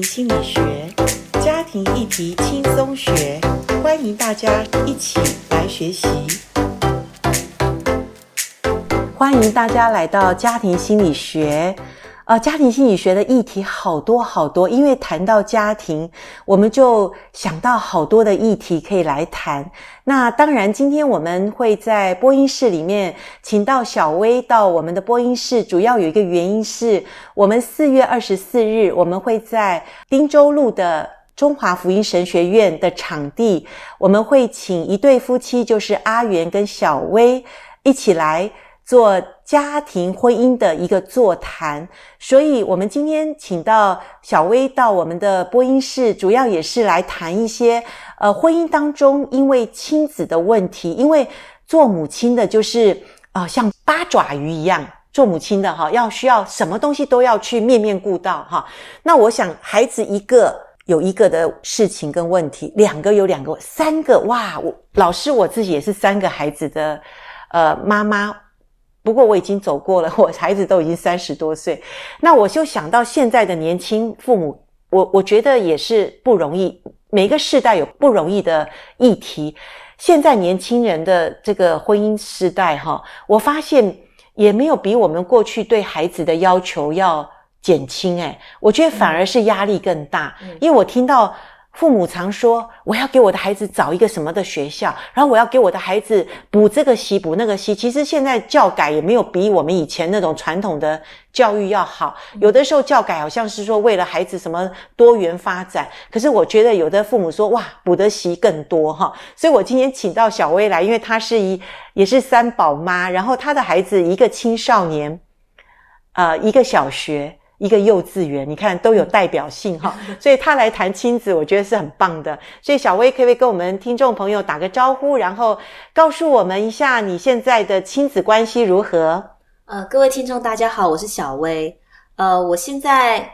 [0.00, 0.60] 心理学，
[1.42, 3.40] 家庭议题轻松学，
[3.82, 6.06] 欢迎大家一起来学习。
[9.16, 11.74] 欢迎大家来到家庭心理学。
[12.30, 16.08] 呃，家庭心理学的议题好多好多，因为谈到家庭，
[16.44, 19.68] 我们就想到好多的议题可以来谈。
[20.04, 23.12] 那当然，今天我们会在播音室里面
[23.42, 27.04] 请到小薇到我们的播音室，主要有一个原因是
[27.34, 33.66] 我们四月二十四日，我们会在汀州路的中华福音神学院的场地，
[33.98, 37.44] 我们会请一对夫妻，就是阿元跟小薇
[37.82, 38.48] 一起来。
[38.82, 41.88] 做家庭婚姻的一个座谈，
[42.20, 47.82] 所以我们今天请到小薇到我们的播音室，主要也是来谈一些
[48.20, 51.26] 呃婚姻当中因为亲子的问题，因为
[51.66, 52.92] 做母亲的就是
[53.32, 58.64] 啊、呃、像八爪鱼一样，做母亲的哈要需要什么东西都要去面面顾到哈。
[59.02, 67.02] 那我想孩子一个有一个的事情跟问题，两个有两个，三个哇，我老师我自己也是三个孩子的
[67.48, 68.32] 呃妈妈。
[69.02, 71.82] 不过我已经走过了， 我孩子都已经三十多岁，
[72.20, 76.82] 那我就想到现在的年轻父母，我我觉得也是不容易。
[77.10, 79.56] 每个世代有不容易的议题，
[79.98, 83.96] 现在年轻人的这个婚姻世代，哈，我发现
[84.34, 87.28] 也没有比我们过去对孩子的要求要
[87.60, 91.34] 减轻，诶，我觉得反而是压力更大，嗯，因为我听到。
[91.80, 101.00] 父母常说：“我要给我的孩子找一个什么的学校，然后我要给我的孩子补这个习补那个习。”其实现在教改也没有比我们以前那种传统的
[101.32, 102.14] 教育要好。
[102.38, 111.58] 有的时候教改好像是说为了孩子什么多元发展，可是我觉得有的父母说：“哇，补的习更多哈。”所以我今天请到小薇来，因为她是一
[111.94, 115.18] 也是三宝妈，然后她的孩子一个青少年，
[116.12, 117.38] 呃，一个小学。
[117.60, 122.36] 一个幼稚园，你看都有代表性哈， 所以他来谈亲子，我觉得是很棒的。
[122.62, 125.58] 所以小薇可不可以跟我们听众朋友打个招呼，然后
[125.92, 129.22] 告诉我们一下你现在的亲子关系如何？
[129.66, 131.78] 呃，各位听众大家好，我是小薇。
[132.16, 133.30] 呃，我现在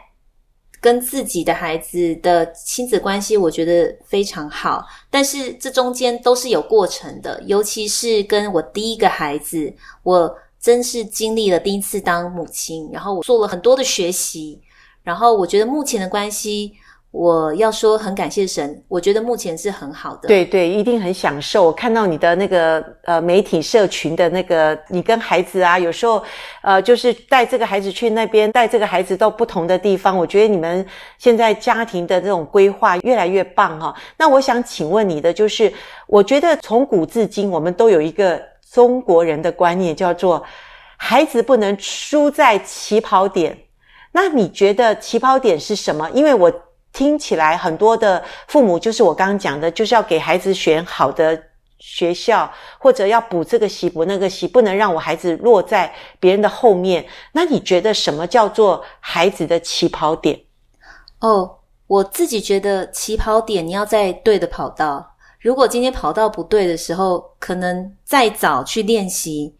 [0.81, 10.37] 跟自己的孩子的亲子关系，我觉得非常好，但是这中间都是有过程的，尤其是跟我第一个孩子，我。
[10.59, 14.59] 真是经历了第一次当母亲，然后我做了很多的学习，
[15.03, 16.73] 然后我觉得目前的关系，
[17.11, 20.27] 我要说很感谢神，我觉得目前是很好的。
[20.27, 21.63] 对对，一定很享受。
[21.63, 26.21] 我看到你的那个呃媒体社群的那个，你跟孩子啊，有时候
[26.61, 30.85] 呃就是带这个孩子去那边，带这个孩子到不同的地方，我觉得你们
[31.17, 33.95] 现在家庭的这种规划越来越棒哈。
[34.17, 35.71] 那我想请问你的就是，
[36.07, 38.41] 我觉得从古至今，我们都有一个。
[38.71, 40.43] 中国人的观念叫做
[40.97, 43.65] 孩子不能输在起跑点。
[44.11, 46.09] 那你觉得起跑点是什么？
[46.11, 46.51] 因为我
[46.91, 51.39] 听起来很多的父母就是我刚刚讲的，就是要给孩子选好的
[51.77, 57.05] 学校，或者要补这个习补那个习，不能让我孩子落在别人的后面。
[57.33, 60.41] 那你觉得什么叫做孩子的起跑点？
[61.19, 65.16] 哦，我自己觉得起跑点你要在对的跑道。
[65.47, 69.55] 如果今天跑道不对的时候，可能再早去练习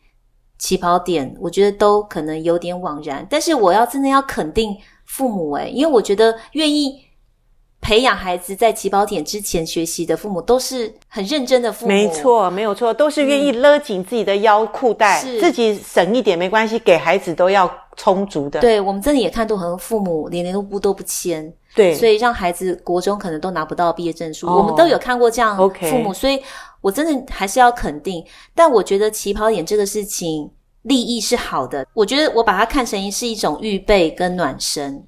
[0.58, 3.25] 起跑点，我觉得都可能有点枉然。
[3.30, 7.06] 但是我要真的要肯定父母诶，因为我觉得愿意
[7.80, 11.94] 培养孩子在起跑点之前学习的父母，都是很认真的父母。
[11.94, 18.59] 没错，没有错，都是愿意勒紧自己的腰裤带，嗯，自己省一点没关系，给孩子都要充足的。
[18.59, 21.53] 对，我们真的也看到很多父母连连都不都不签。
[21.75, 26.41] 对，所以让孩子国中可能都拿不到毕业证书，哦，我们都有看过这样父母所以
[26.81, 28.25] 我真的还是要肯定。
[28.55, 30.50] 但我觉得起跑点这个事情
[30.83, 35.05] 利益是好的，我觉得我把它看成是一种预备跟暖身。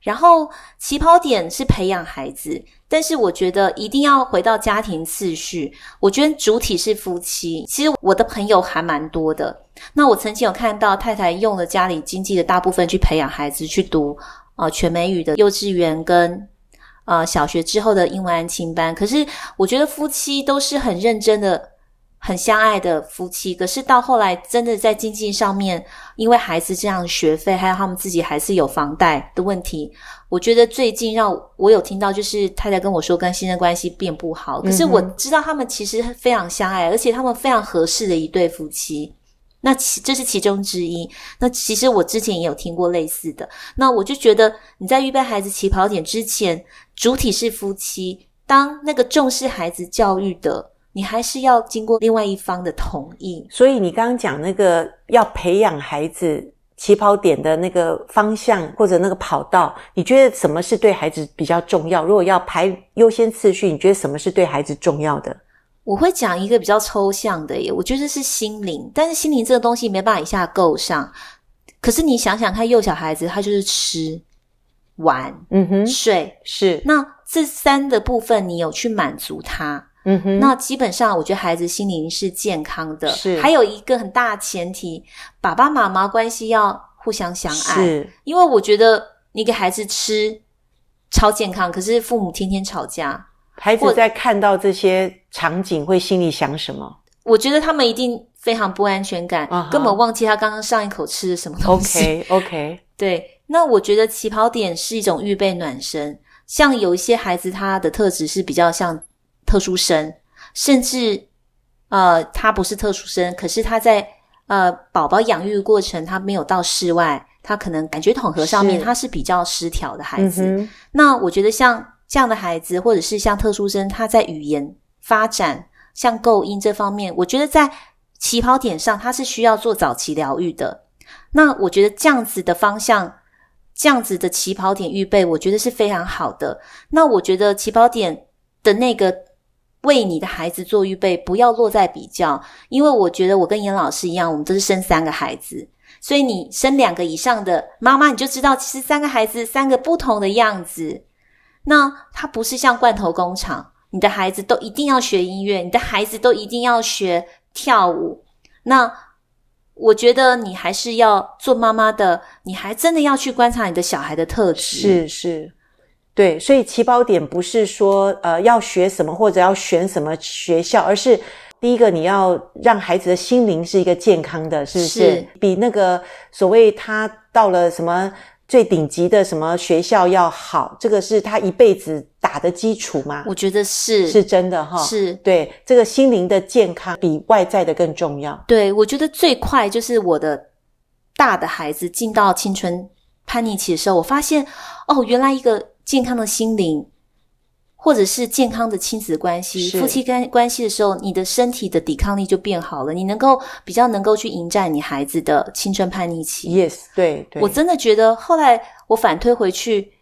[0.00, 5.70] 然后起跑点是培养孩子，但是我觉得一定要回到家庭次序。
[6.00, 7.66] 我觉得主体是夫妻。
[7.68, 14.16] 其实我的朋友还蛮多的，那我曾经有看到太太用了家里经济的大部分去培养孩子去读。
[14.60, 16.46] 呃，全美语的幼稚园跟
[17.06, 19.26] 呃小学之后的英文安亲班，可是
[19.56, 21.70] 我觉得夫妻都是很认真的、
[22.18, 23.54] 很相爱的夫妻。
[23.54, 25.82] 可是到后来，真的在经济上面，
[26.16, 29.90] 因为孩子这样的学费，还有他们自己还是有房贷的问题，
[30.28, 34.60] 我觉得最近让我有听到，就是太太跟我说，跟先生关系变不好。
[34.60, 39.14] 可是我知道他们其实非常相爱，而且他们非常合适的一对夫妻。
[39.60, 41.08] 那其这是其中之一。
[41.38, 43.48] 那其实我之前也有听过类似的。
[43.76, 46.64] 那我就觉得你在预备孩子起跑点之前，
[46.94, 48.26] 主体是夫妻。
[48.46, 53.46] 当那个重视孩子教育的，你还是要经过另外一方的同意。
[53.48, 62.04] 所以你刚刚讲那个要培养孩子起跑点的那个方向或者那个跑道，你觉得什么是对孩子比较重要？
[62.04, 65.36] 如果要排优先次序，你觉得什么是对孩子重要的？
[65.90, 71.12] 我会讲一个比较抽象的耶，我觉得是心灵，但是心灵这个东西没办法一下够上。
[71.80, 74.22] 可是你想想看，幼小孩子他就是吃、
[74.96, 79.84] 玩、嗯哼、睡，是那这三的部分，你有去满足他。
[80.04, 83.08] 嗯哼，那基本上我觉得孩子心灵是健康的。
[83.08, 85.04] 是，还有一个很大的前提，
[85.40, 87.74] 爸爸妈妈关系要互相相爱。
[87.74, 90.40] 是，因为我觉得你给孩子吃
[91.10, 93.26] 超健康，可是父母天天吵架，
[93.60, 96.96] 孩子在看到这些场景会心里想什么？
[97.24, 99.70] 我觉得他们一定非常不安全感，uh-huh.
[99.70, 102.00] 根本忘记他刚刚上一口吃的什么东西。
[102.00, 103.40] OK OK，对。
[103.46, 109.00] 那我觉得起跑点是一种预备暖身，像有一些孩子他的特质是比较像。
[109.46, 110.14] 特殊生，
[110.54, 111.26] 甚至
[111.88, 114.06] 呃，他不是特殊生，可是他在
[114.46, 120.44] 呃宝宝养育过程，他没有到室外，他可能感觉统合上面他是比较失调的孩子。
[120.44, 120.68] 嗯。
[120.92, 127.70] 那我觉得像这样的孩子，或者是像特殊生，他在语言发展、像构音这方面，我觉得在
[128.18, 130.82] 起跑点上，他是需要做早期疗愈的。
[131.30, 133.14] 那我觉得这样子的方向，
[133.74, 136.60] 这样子的起跑点预备，我觉得是非常好的。
[136.90, 138.26] 那我觉得起跑点
[138.62, 139.30] 的那个。
[139.84, 145.66] 为你的孩子做预备，不要落在比较，因为我觉得我跟严老师一样，我们都是生三个孩子，
[146.02, 151.04] 所以你生两个以上的妈妈，你就知道其实三个孩子三个不同的样子。
[151.70, 157.24] 那它不是像罐头工厂，你的孩子都一定要学音乐，你的孩子都一定要学
[157.54, 158.24] 跳舞。
[158.64, 158.92] 那
[159.74, 164.76] 我觉得你还是要做妈妈的，你还真的要去观察你的小孩的特质。
[164.76, 165.52] 是是。
[166.12, 171.18] 对，所以起跑点不是说呃要学什么或者要选什么学校，而是
[171.60, 175.00] 第一个你要让孩子的心灵是一个健康的，是不是？
[175.00, 175.26] 是。
[175.40, 176.02] 比那个
[176.32, 178.12] 所谓他到了什么
[178.50, 183.22] 最顶级的什么学校要好，这个是他一辈子打的基础吗？
[183.28, 184.76] 我觉得是，是真的哈。
[184.82, 185.14] 是。
[185.22, 188.42] 对，这个心灵的健康比外在的更重要。
[188.48, 190.46] 对，我觉得最快就是我的
[191.16, 192.90] 大的孩子进到青春
[193.24, 194.44] 叛逆期的时候，我发现
[194.88, 195.68] 哦，原来一个。
[195.82, 196.86] 健康的心灵，
[197.82, 206.50] 或者是健康的亲子关系、夫妻关关系的时候，你的身体的抵抗力就变好了，你能够比较能够去迎战你孩子的青春叛逆期。
[206.50, 209.92] Yes，对对，我真的觉得后来我反推回去，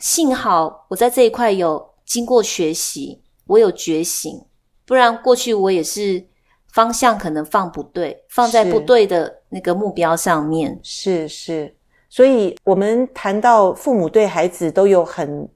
[0.00, 4.44] 幸好我在这一块有经过学习，我有觉醒，
[4.84, 6.26] 不然过去我也是
[6.72, 10.80] 方向可能放不对，放在不对的那个目标上面。
[10.82, 11.28] 是是。
[11.28, 11.76] 是
[12.10, 15.48] 所以，我们谈到父母对孩子都有很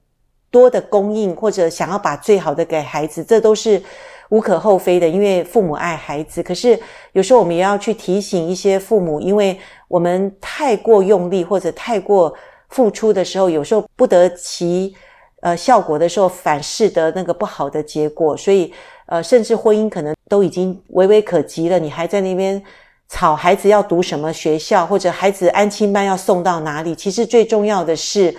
[0.51, 3.81] 多的供应，或者想要把最好的给孩子，这都是
[4.29, 6.41] 无可厚非的，因为父母爱孩子。
[6.41, 6.79] 可是，
[7.13, 12.33] 有时候我们也要去提醒一些父母，因为我们太过用力或者太过
[12.69, 14.95] 付出的时候，有时候不得其
[15.41, 18.35] 呃效果的时候，反适得那个不好的结果。
[18.35, 18.73] 所以，
[19.07, 22.61] 呃，甚至婚姻可能都已经微微可及了，你还在那边。
[23.11, 26.93] 吵孩子要读什么学校，或者孩子安亲班要送到哪里？
[26.93, 28.31] 其实最重要的是，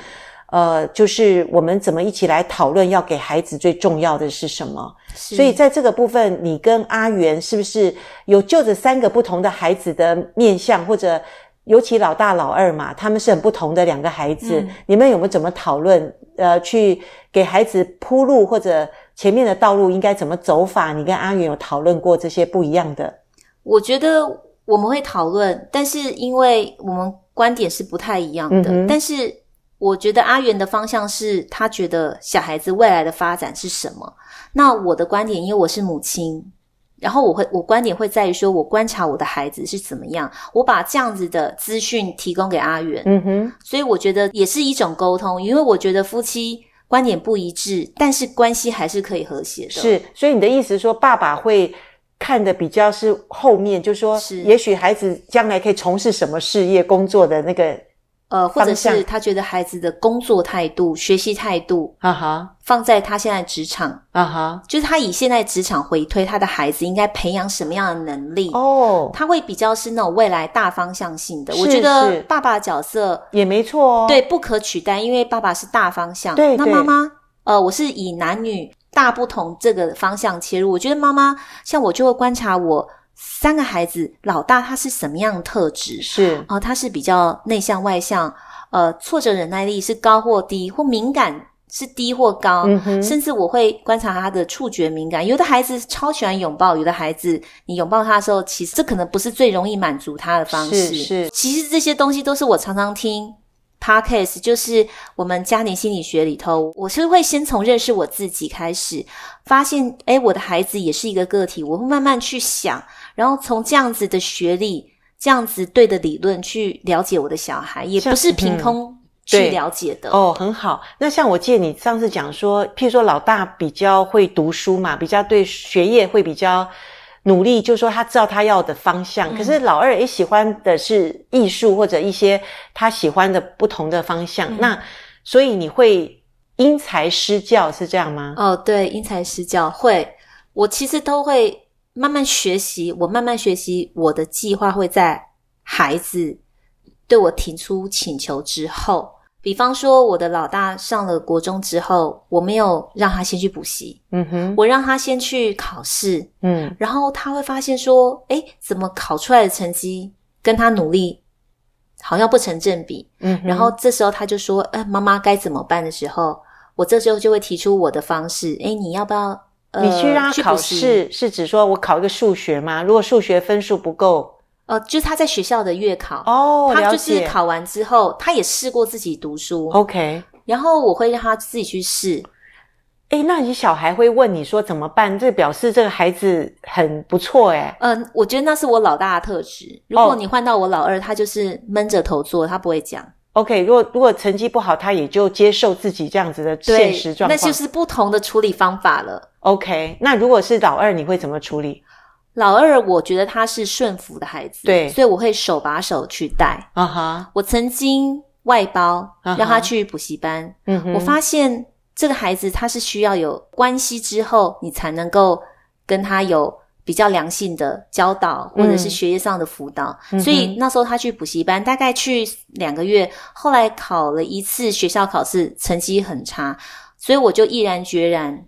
[0.51, 4.95] 呃，就是我们怎么一起来讨论，要给孩子最重要的是什么？
[5.15, 7.95] 所以在这个部分，你跟阿元是不是
[8.27, 11.21] 有就着三个不同的孩子的面相，或者
[11.65, 16.15] 尤其老大老二嘛，他们是很不同的两个孩子，嗯、你们有没有怎么讨论？
[16.37, 17.01] 呃，去
[17.33, 20.93] 给孩子铺路，或者前面的道路应该怎么走法？
[20.93, 23.13] 你跟阿元有讨论过这些不一样的？
[23.63, 24.41] 我觉得。
[24.67, 28.71] 我们会讨论，但是因为我们观点是不太一样的。
[28.71, 29.35] 嗯、但是
[29.81, 34.15] 我觉得阿元的方向是他觉得小孩子未来的发展是什么。
[34.53, 36.45] 那我的观点，因为我是母亲，
[37.01, 43.03] 然后我会我观点会在于说，我观察我的孩子是怎么样，我把这样子的资讯提供给阿元。
[43.07, 49.71] 嗯哼，所以我觉得也是一种沟通，因为我觉得夫妻观点不一致，但是关系还是可以和谐的。
[49.71, 51.75] 是，所以你的意思说，爸爸会。
[52.23, 57.75] 看的比较是后面，就是说，也许孩子将来可以从事什么事业、工作的那个，
[58.31, 71.55] 呃，或者是他觉得孩子的工作态度、学习态度，啊哈，放在他现在职场，啊哈，就是他以现在职场回推他的孩子应该培养什么样的能力哦，他会比较是那种未来大方向性的。
[71.57, 77.11] 我觉得爸爸角色也没错哦，对，不可取代，因为爸爸是大方向，对，那妈妈，
[77.45, 78.73] 呃，我是以男女。
[78.93, 82.89] 大不同这个方向切入，我觉得妈妈像我就会观察我
[83.23, 86.01] 三个孩子，老大他是什么样的特质？
[86.01, 88.35] 是啊，他是比较内向外向，
[88.71, 95.27] 呃，挫折忍耐力是高或低，或敏感是低或高，嗯，甚至我会观察他的触觉敏感。
[95.27, 100.89] 有的孩子超喜欢拥抱，有的孩子你拥抱他的时候，其实这可能不是最容易满足他的方式。
[100.89, 103.35] 是，是，其实这些东西都是我常常听
[103.81, 109.05] podcast，就是我们家庭心理学里头，我是会先从认识我自己开始，
[109.47, 112.83] 发现诶，我的孩子也是一个个体，我会慢慢去想，
[113.15, 118.97] 然后从这样子的学历、这样子对的理论去了解我的小孩，也不是凭空。
[119.27, 120.83] 去了解的哦，很好。
[120.99, 126.69] 那像我记得你上次讲说，譬如说老大比较会读书嘛，比较对学业会比较
[127.25, 129.35] 努力，就是说他知道他要的方向。
[129.35, 132.41] 嗯、可是老二也喜欢的是艺术或者一些
[132.73, 134.51] 他喜欢的不同的方向。
[134.55, 134.83] 嗯、那
[135.23, 136.23] 所以你会
[136.57, 138.35] 因材施教是这样吗？
[138.37, 140.17] 哦，对，因材施教会。
[140.53, 145.23] 我其实都会慢慢学习，我慢慢学习，我的计划会在
[145.63, 146.39] 孩子
[147.07, 149.11] 对我提出请求之后。
[149.43, 161.23] 比方说，我的老大上了国中之后，我没有让他先去补习，嗯哼，我让他先去考试，嗯，然后他会发现说，哎，怎么考出来的成绩跟他努力
[162.03, 166.39] 好像不成正比，嗯，然后这时候他就说，哎，妈妈该怎么办的时候，
[166.77, 172.83] 我这时候就会提出我的方式，哎，你要不要，呃，你去让他考试，是指说我考一个数学吗？
[172.83, 174.35] 如果数学分数不够。
[174.71, 180.23] 呃，就是他在学校的月考哦，他就是考完之后，他也试过自己读书，OK。
[180.45, 182.23] 然后我会让他自己去试。
[183.09, 185.19] 哎，那你小孩会问你说怎么办？
[185.19, 187.77] 这表示这个孩子很不错哎。
[187.81, 189.83] 嗯，我觉得那是我老大的特质。
[189.89, 193.05] 如果你换到我老二，他就是闷着头做，他不会讲。
[193.33, 197.37] OK，如果如果成绩不好，他也就接受自己这样子的现实状况。
[197.37, 199.21] 那就是不同的处理方法了。
[199.41, 201.83] OK，那如果是老二，你会怎么处理？
[202.35, 206.71] 老二，我觉得他是顺服的孩子，对，所以我会手把手去带。
[206.75, 207.31] 啊哈、uh，huh.
[207.35, 210.93] 我曾经外包让他去补习班，嗯、uh，huh.
[210.95, 215.43] 我发现这个孩子他是需要有关系之后，你才能够
[215.85, 219.87] 跟他有比较良性的教导，或者是学业上的辅导。
[220.11, 220.23] Uh huh.
[220.23, 226.57] 所以那时候他去补习班，大概去两个月，后来考了一次学校考试，成绩很差，
[226.97, 228.47] 所以我就毅然决然。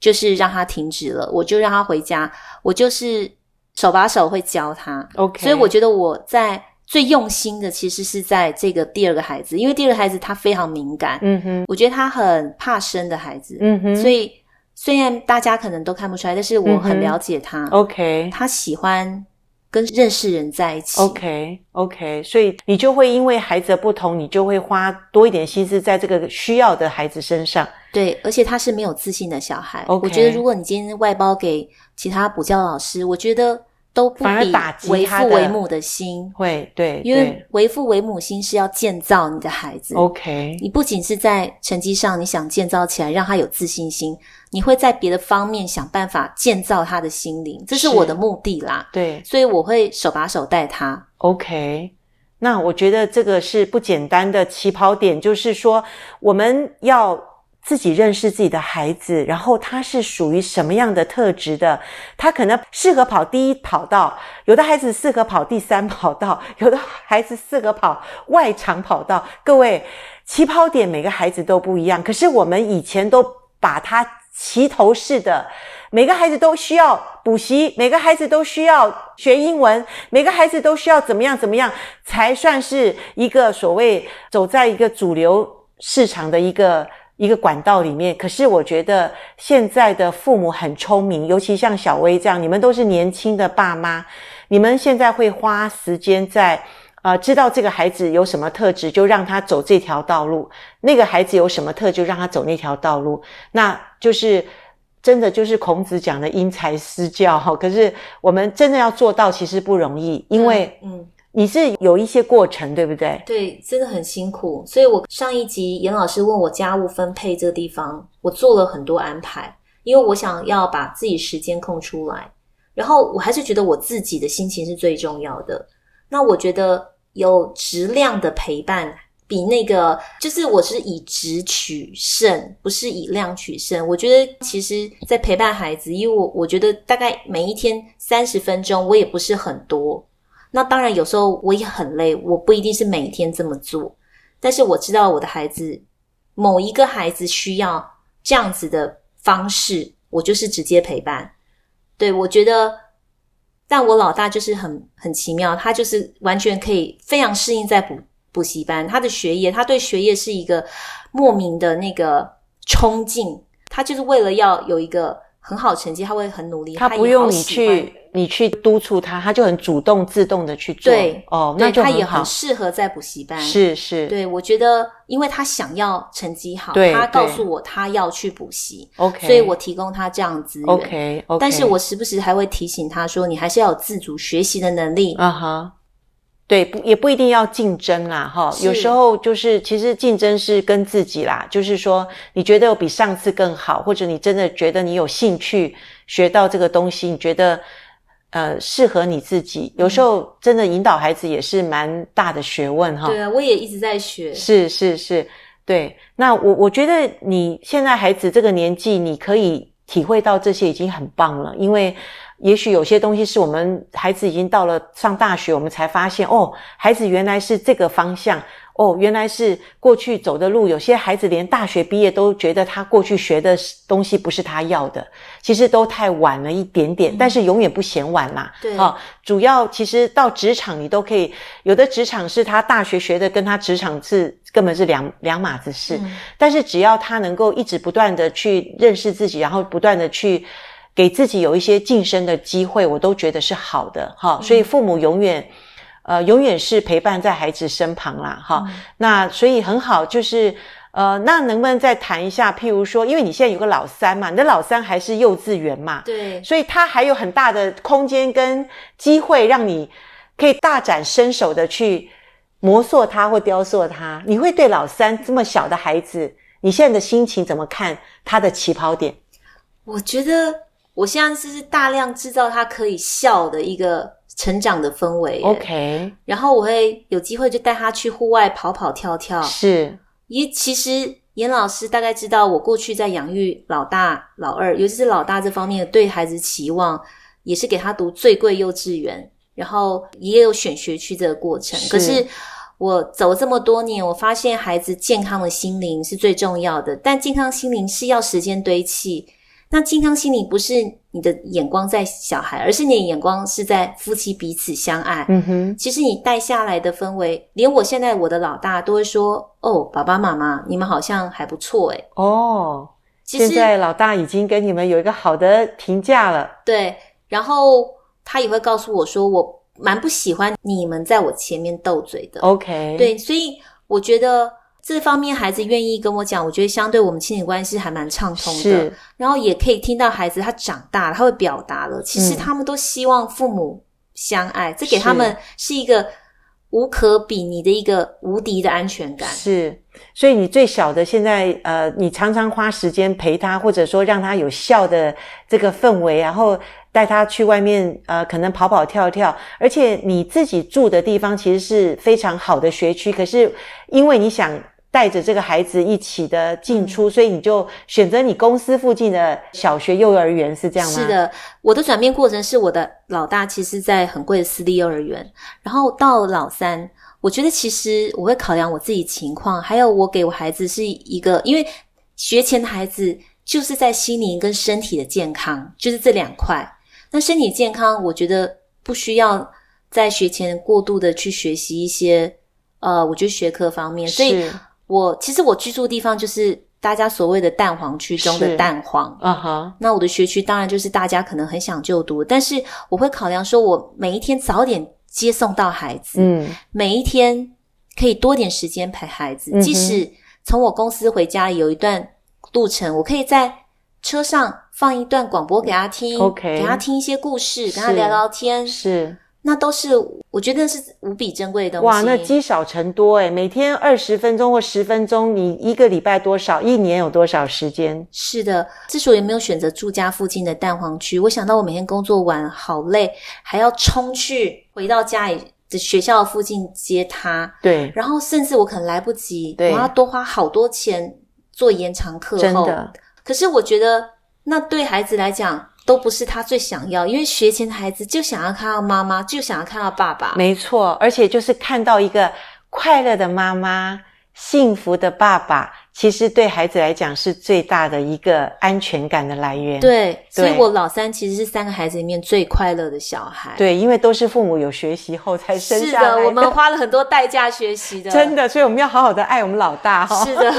[0.00, 2.30] 就是让他停止了，我就让他回家，
[2.62, 3.30] 我就是
[3.74, 5.06] 手把手会教他。
[5.16, 14.32] OK，所以我觉得我在最用心的其实是在这个第二个孩子，因为第二个孩子他非常敏感，嗯哼，我觉得他很怕生的孩子，嗯哼，所以
[14.74, 17.66] 虽然大家可能都看不出来，但是我很了解他。
[17.70, 19.24] OK，他喜欢。
[19.70, 27.68] 跟认识人在一起，OK OK，所以你就会因为孩子的不同，你就会花多一点心思在这个需要的孩子身上。
[27.92, 29.84] 对，而且他是没有自信的小孩。
[29.86, 30.00] Okay.
[30.02, 33.67] 我觉得如果你今天外包给其他补教老师，我觉得。
[33.98, 39.92] 都不比为父为母的心会对，因为为父为母心是要建造你的孩子。
[39.96, 44.16] OK，你不仅是在成绩上，你想建造起来，让他有自信心，
[44.52, 48.88] 你会在别的方面想办法建造他的心灵，这是我的目的啦。
[48.92, 51.04] 对，所以我会手把手带他。
[51.16, 51.90] OK，
[52.38, 55.82] 那我觉得这个是不简单的起跑点，就是说
[56.20, 57.20] 我们要。
[57.68, 61.78] 自己认识自己的孩子，然后他是属于什么样的特质的？
[62.16, 69.22] 他可能适合跑第一跑道，有的孩子适合跑第三跑道， 有的孩子适合跑外场跑道。
[69.44, 69.84] 各位，
[70.24, 72.02] 起跑点每个孩子都不一样。
[72.02, 73.22] 可是我们以前都
[73.60, 74.02] 把他
[74.34, 75.46] 齐头式的，
[75.90, 81.70] 每个孩子都需要补习，每个孩子都需要学英文，每个孩子都需要怎么样怎么样
[82.02, 85.46] 才算是一个所谓走在一个主流
[85.80, 86.88] 市场的一个。
[87.18, 94.06] 一个管道里面，可是我觉得现在的父母很聪明，尤其像小薇这样，你们都是年轻的爸妈，
[94.46, 96.62] 你们现在会花时间在，
[97.02, 100.48] 呃，知道这个孩子有什么特质，就让他走这条道路；
[100.82, 103.20] 那个孩子有什么特，就让他走那条道路。
[103.50, 104.46] 那就是
[105.02, 107.52] 真的就是孔子讲的因材施教哈。
[107.56, 111.04] 可是我们真的要做到，其实不容易，因为嗯。
[111.32, 113.22] 你是有一些过程，对不对？
[113.26, 114.64] 对，真的很辛苦。
[114.66, 119.54] 所以我上一集严老师问我家务分配这个地方，我做了很多安排，
[119.84, 122.32] 因为我想要把自己时间空出来。
[122.74, 125.66] 然后我还是觉得我自己的心情是最重要的。
[126.08, 128.94] 那我觉得有质量的陪伴，
[129.26, 133.86] 比那个就是我是以质取胜，不是以量取胜。
[133.86, 140.07] 我觉得其实，在陪伴孩子，因为我我觉得大概每一天三十分钟，我也不是很多。
[140.50, 143.94] 那当然，有时候我也很累，我不一定是每天这么做，
[144.40, 145.82] 但是我知道我的孩子，
[146.34, 147.86] 某一个孩子需要
[148.22, 151.30] 这样子的方式，我就是直接陪伴。
[151.98, 152.74] 对，我觉得，
[153.66, 157.98] 但我老大就是很很奇妙，他就是完全可以非常适应在补
[158.32, 160.64] 补习班，他的学业，他对学业是一个
[161.12, 162.26] 莫名的那个
[162.64, 166.74] 冲劲，他就是为了要有一个很好成绩，他会很努力。
[166.76, 167.92] 他不用你去。
[168.12, 170.92] 你去督促他，他就很主动自动的去做。
[170.92, 173.38] 对，哦，那就他也很适合在补习班。
[173.40, 181.40] 是是，对，我觉得，因为他想要成绩好，他告诉我他要去补习，OK，所以我提供他这样资源，OK OK。
[181.40, 185.14] 但是我时不时还会提醒他说，你还是要有自主学习的能力。
[185.16, 185.72] 啊哈。
[186.46, 188.50] 对，不也不一定要竞争啦，哈。
[188.62, 197.60] 有时候就是，其实竞争是跟自己啦，就是说，你觉得有比上次更好，或者你真的觉得你有兴趣学到这个东西，你觉得。
[198.30, 199.72] 呃，适合你自己。
[199.78, 203.08] 有时候真的引导孩子也是蛮大的学问哈。
[203.08, 204.34] 对啊，我也一直在学。
[204.34, 205.26] 是是是，
[205.64, 205.96] 对。
[206.14, 211.54] 那我我觉得你现在孩子这个年纪，你可以体会到这些已经很棒了。
[211.56, 211.96] 因为
[212.38, 218.42] 也许有些东西是我们孩子已经到了上大学，我们才发现哦，孩子原来是这个方向。
[218.78, 220.68] 哦，原来是过去走的路。
[220.68, 223.58] 有些孩子连大学毕业都觉得他过去学的
[223.88, 225.04] 东西不是他要的，
[225.42, 227.12] 其实都太晚了一点点。
[227.12, 228.54] 嗯、但是永远不嫌晚啦。
[228.62, 235.98] 对啊、哦，主要其实到职场你都可以，有的职场是他大学学的，跟他职场是根本是两两码子事。
[236.00, 240.46] 嗯、但是只要他能够一直不断的去认识自己，然后不断的去
[240.94, 244.14] 给自己有一些晋升的机会，我都觉得是好的。
[244.16, 245.44] 哈、哦，所以父母永远。
[246.08, 248.74] 呃，永远是陪伴在孩子身旁啦，哈、嗯。
[248.96, 250.54] 那所以很好，就是
[250.92, 252.50] 呃，那能不能再谈一下？
[252.50, 259.90] 譬如说，因为你现在有个老三嘛，你的老三还是幼稚园嘛，对，所以他还有很大的空间跟机会，让你
[260.38, 262.08] 可以大展身手的去
[262.60, 264.22] 磨塑他或雕塑他。
[264.24, 269.14] 你会对老三这么小的孩子，你现在的心情怎么看他的起跑点？
[269.84, 270.54] 我觉得
[270.94, 274.16] 我现在是大量制造他可以笑的一个。
[274.38, 279.42] 成长的氛围，OK，然后我会有机会就带他去户外跑跑跳跳。
[279.42, 287.00] 是，也其实严老师大概知道我过去在养育老大、老二，尤其是老大这方面对孩子期望，
[287.42, 291.76] 也是给他读最贵幼稚园，然后也有选学区这个过程。
[291.76, 291.88] 是。
[291.90, 292.24] 可是
[292.78, 299.26] 我走了这么多年，我发现孩子健康的心灵是最重要的，但健康心灵是要时间堆砌。
[299.70, 300.74] 那健康心理不是
[301.10, 305.26] 你的眼光在小孩，而是你的眼光是在夫妻彼此相爱。
[305.28, 312.88] 嗯哼，其实你带下来的氛围，连我现在我的老大都会说：“哦，爸爸妈妈，你们好像还不错。”诶哦，
[313.24, 316.50] 其实现在老大已经跟你们有一个好的评价了。
[316.64, 316.96] 对，
[317.28, 317.86] 然后
[318.24, 324.50] 他也会告诉我说：“我蛮不喜欢你们在我前面斗嘴的。” OK，对，所以我觉得。
[324.88, 328.62] 这方面孩子愿意跟我讲，我觉得相对我们亲子关系还蛮畅通的。
[328.62, 332.02] 是，然后也可以听到孩子他长大了，他会表达了。
[332.02, 336.06] 其实他们都希望父母相爱，嗯、这给他们是一个
[336.70, 339.28] 无可比拟的一个无敌的安全感。
[339.28, 339.78] 是，
[340.14, 345.14] 所以你最小的现在，呃，你常常花时间陪他，或者说让他有笑的
[345.46, 346.58] 这个氛围，然后
[346.90, 349.36] 带他去外面，呃，可能跑跑跳跳。
[349.58, 353.54] 而且你自己住的地方其实是非常好的学区，可是
[353.88, 354.58] 因为你想。
[354.90, 360.98] 带着这个孩子一起的进出，所以你就选择你公司附近的小学、幼儿园，是这样吗？
[360.98, 365.30] 是的，我的转变过程是我的老大其实在很贵的私立幼儿园，
[365.62, 371.66] 然后到老三，我觉得其实我会考量我自己情况，还有我给我孩子是一个，因为
[372.16, 376.66] 学前的孩子就是在心灵跟身体的健康，就是这两块。
[377.10, 379.50] 那身体健康，我觉得不需要
[379.90, 382.36] 在学前过度的去学习一些，
[382.80, 384.48] 呃，我觉得学科方面，所以。
[384.88, 389.74] 我其实我居住的地方就是大家所谓的蛋黄区中的蛋黄，啊哈。
[389.78, 397.52] 那我的学区当然就是大家可能很想就读，但是我会考量说，我每一天早点接送到孩子，嗯，每一天
[397.96, 400.10] 可以多点时间陪孩子，嗯、即使
[400.44, 402.08] 从我公司回家有一段
[402.52, 403.52] 路程，我可以在
[404.00, 409.16] 车上放一段广播给他听，OK，给他听一些故事，跟他聊聊天，是。
[409.48, 409.88] 那都是
[410.30, 411.86] 我觉得是无比珍贵的东西。
[411.86, 416.60] 哇，那积少成多诶，每天二十分钟或十分钟，你一个礼拜多少？
[416.60, 418.06] 一年有多少时间？
[418.12, 423.10] 是的，之所以没有选择住家附近的蛋黄区，我想到我每天工作完好累，
[423.42, 427.50] 还要冲去回到家里的学校附近接他。
[427.62, 431.16] 对，然后甚至我可能来不及，对，我要多花好多钱
[431.50, 432.42] 做延长课后。
[432.42, 432.92] 真的，
[433.24, 434.10] 可是我觉得
[434.44, 435.66] 那对孩子来讲。
[435.88, 440.34] 都不是他最想要，因为学前的孩子就想要看到妈妈，就想要看到爸爸。
[440.36, 442.30] 没错，而且就是看到一个
[442.68, 443.98] 快乐的妈妈、
[444.34, 449.80] 幸福的爸爸，其实对孩子来讲是最大的一个安全感的来源。
[449.80, 453.54] 对，对，所以我老三其实是三个孩子里面最快乐的小孩。
[453.56, 456.16] 对，因为都是父母有学习后才生下来的。
[456.16, 458.10] 是的，我们花了很多代价学习的。
[458.10, 460.22] 真的，所以我们要好好的爱我们老大哈。
[460.22, 460.54] 是的。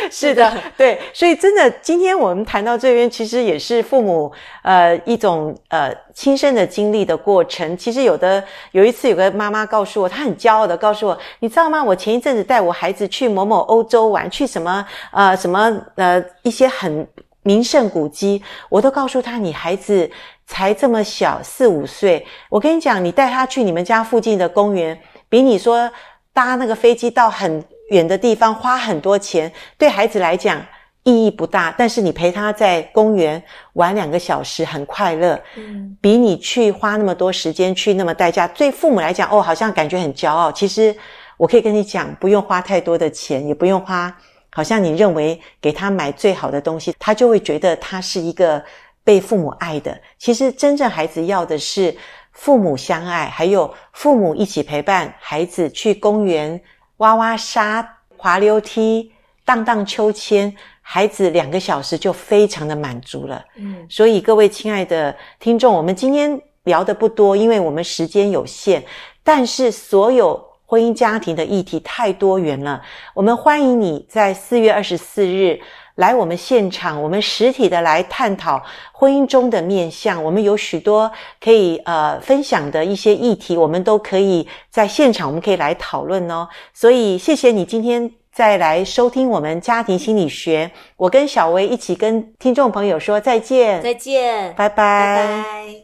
[0.10, 4.30] 是的，对，所以真的，今天我们谈到这边，其实也是父母
[4.62, 7.76] 呃一种呃亲身的经历的过程。
[7.76, 11.82] 其实有的有一次，有个妈妈告诉我，她很骄傲的告诉我，你知道吗？
[11.82, 17.06] 我前一阵子带我孩子去某某欧洲玩，去什么呃什么呃一些很
[17.42, 20.10] 名胜古迹，我都告诉他，你孩子
[20.46, 25.90] 才这么小，四五岁，我跟你讲，你带他去你们家附近的公园，比你说
[26.32, 30.60] 搭那个飞机到很远的地方花很多钱，对孩子来讲
[31.02, 31.74] 意义不大。
[31.76, 33.42] 但是你陪他在公园
[33.74, 40.50] 玩两个小时，很快乐，嗯，比你去花那么多时间去那么代价，对父母来讲，哦，好像感觉很骄傲。
[40.52, 40.94] 其实
[41.36, 44.16] 我可以跟你讲，不用花太多的钱，也不用花，
[44.50, 48.62] 好像你认为给他买最好的东西，他就会觉得他是一个
[49.02, 49.98] 被父母爱的。
[50.18, 51.96] 其实真正孩子要的是
[52.32, 56.60] 父母相爱，还有父母一起陪伴孩子去公园。
[57.00, 59.12] 挖挖沙、滑溜梯、
[59.44, 63.44] 荡荡秋千，孩子两个小时就非常的满足了。
[63.56, 68.84] 嗯，所以各位亲爱的听众，我们今天聊的不多，因为我们时间有限。
[69.22, 72.80] 但是所有婚姻家庭的议题太多元了，
[73.12, 75.60] 我们欢迎你在四月二十四日。
[75.96, 80.22] 来我们现场，我们实体的来探讨婚姻中的面向。
[80.22, 81.10] 我们有许多
[81.42, 86.48] 可以呃分享的一些议题，我们都可以在现场，我们可以来讨论哦。
[86.72, 90.70] 所以谢谢你今天再来收听我们家庭心理学。
[90.96, 94.76] 我跟小薇一起跟听众朋友说再见，再见，拜拜。
[94.76, 95.79] 拜拜。